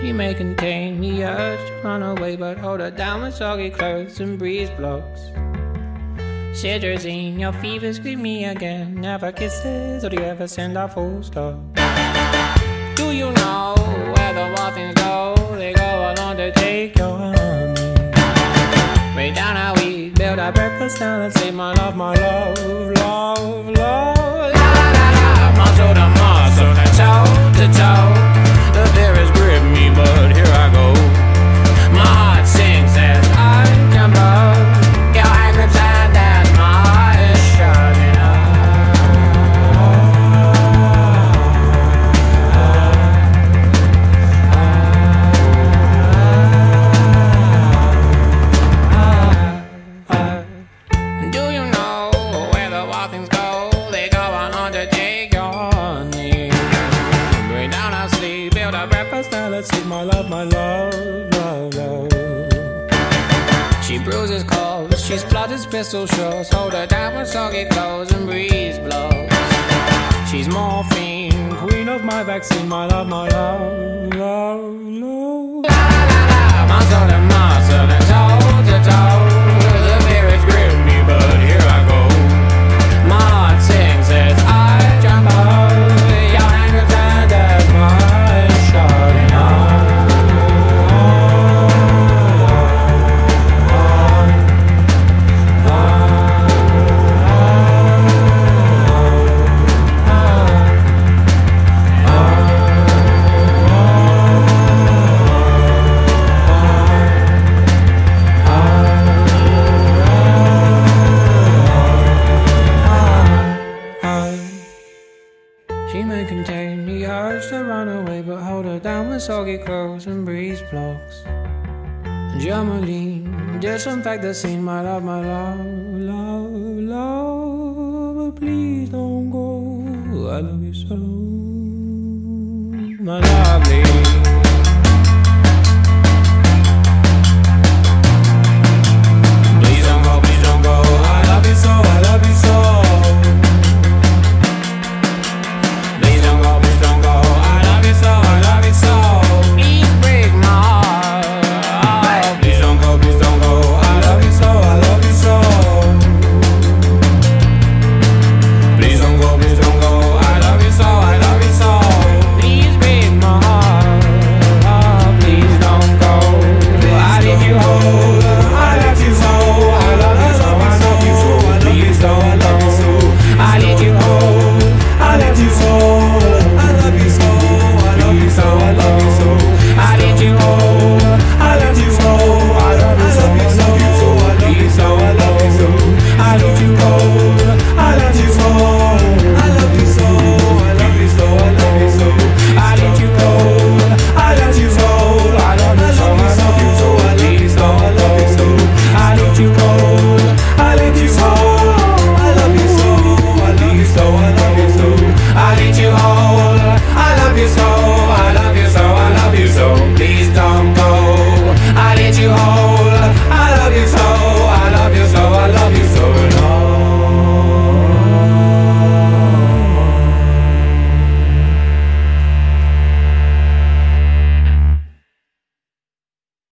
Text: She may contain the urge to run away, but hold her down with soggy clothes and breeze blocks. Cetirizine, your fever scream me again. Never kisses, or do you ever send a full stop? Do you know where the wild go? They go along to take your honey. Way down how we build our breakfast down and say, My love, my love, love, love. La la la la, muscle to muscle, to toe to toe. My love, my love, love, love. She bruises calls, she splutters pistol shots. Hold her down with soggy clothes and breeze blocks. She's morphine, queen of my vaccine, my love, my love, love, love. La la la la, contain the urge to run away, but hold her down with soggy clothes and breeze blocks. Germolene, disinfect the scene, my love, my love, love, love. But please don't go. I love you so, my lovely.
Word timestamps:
She 0.00 0.12
may 0.12 0.32
contain 0.32 0.98
the 1.02 1.24
urge 1.24 1.68
to 1.68 1.86
run 1.86 2.02
away, 2.02 2.34
but 2.34 2.56
hold 2.56 2.80
her 2.80 2.90
down 2.90 3.20
with 3.20 3.34
soggy 3.34 3.68
clothes 3.68 4.18
and 4.18 4.38
breeze 4.38 4.70
blocks. 4.70 5.20
Cetirizine, 6.52 7.38
your 7.38 7.52
fever 7.52 7.92
scream 7.92 8.22
me 8.22 8.46
again. 8.46 8.94
Never 8.94 9.30
kisses, 9.30 10.02
or 10.02 10.08
do 10.08 10.16
you 10.16 10.22
ever 10.22 10.48
send 10.48 10.78
a 10.78 10.88
full 10.88 11.22
stop? 11.22 11.58
Do 12.96 13.12
you 13.12 13.30
know 13.30 13.74
where 14.14 14.32
the 14.32 14.54
wild 14.56 14.96
go? 14.96 15.56
They 15.56 15.74
go 15.74 16.14
along 16.14 16.38
to 16.38 16.50
take 16.52 16.96
your 16.96 17.18
honey. 17.18 17.36
Way 19.14 19.32
down 19.32 19.56
how 19.56 19.74
we 19.74 20.08
build 20.10 20.38
our 20.38 20.50
breakfast 20.50 20.98
down 20.98 21.20
and 21.20 21.34
say, 21.34 21.50
My 21.50 21.74
love, 21.74 21.94
my 21.94 22.14
love, 22.14 22.58
love, 22.96 23.68
love. 23.68 24.54
La 24.54 24.90
la 24.96 25.10
la 25.16 25.32
la, 25.40 25.52
muscle 25.58 25.94
to 25.94 26.06
muscle, 26.18 26.74
to 26.74 26.86
toe 26.96 27.52
to 27.58 27.78
toe. 27.78 27.99
My 59.60 60.04
love, 60.04 60.30
my 60.30 60.44
love, 60.44 60.94
love, 61.34 61.74
love. 61.74 62.08
She 63.84 63.98
bruises 63.98 64.42
calls, 64.42 65.04
she 65.04 65.18
splutters 65.18 65.66
pistol 65.66 66.06
shots. 66.06 66.48
Hold 66.50 66.72
her 66.72 66.86
down 66.86 67.14
with 67.14 67.28
soggy 67.28 67.66
clothes 67.66 68.10
and 68.10 68.24
breeze 68.26 68.78
blocks. 68.78 70.30
She's 70.30 70.48
morphine, 70.48 71.54
queen 71.56 71.90
of 71.90 72.02
my 72.04 72.22
vaccine, 72.22 72.70
my 72.70 72.86
love, 72.86 73.06
my 73.06 73.28
love, 73.28 74.14
love, 74.14 74.62
love. 74.80 75.64
La 75.68 76.64
la 76.64 76.78
la 76.90 77.04
la, 77.04 77.09
contain 116.30 116.86
the 116.86 117.06
urge 117.06 117.48
to 117.48 117.64
run 117.64 117.88
away, 117.88 118.22
but 118.22 118.38
hold 118.38 118.64
her 118.64 118.78
down 118.78 119.10
with 119.10 119.20
soggy 119.20 119.58
clothes 119.58 120.06
and 120.06 120.24
breeze 120.24 120.62
blocks. 120.70 121.24
Germolene, 122.38 123.60
disinfect 123.60 124.22
the 124.22 124.32
scene, 124.32 124.62
my 124.62 124.80
love, 124.80 125.02
my 125.02 125.20
love, 125.20 125.58
love, 126.12 126.52
love. 126.94 128.16
But 128.16 128.36
please 128.40 128.90
don't 128.90 129.28
go. 129.28 129.48
I 130.30 130.38
love 130.38 130.62
you 130.62 130.72
so, 130.72 130.94
my 133.02 133.18
lovely. 133.18 134.49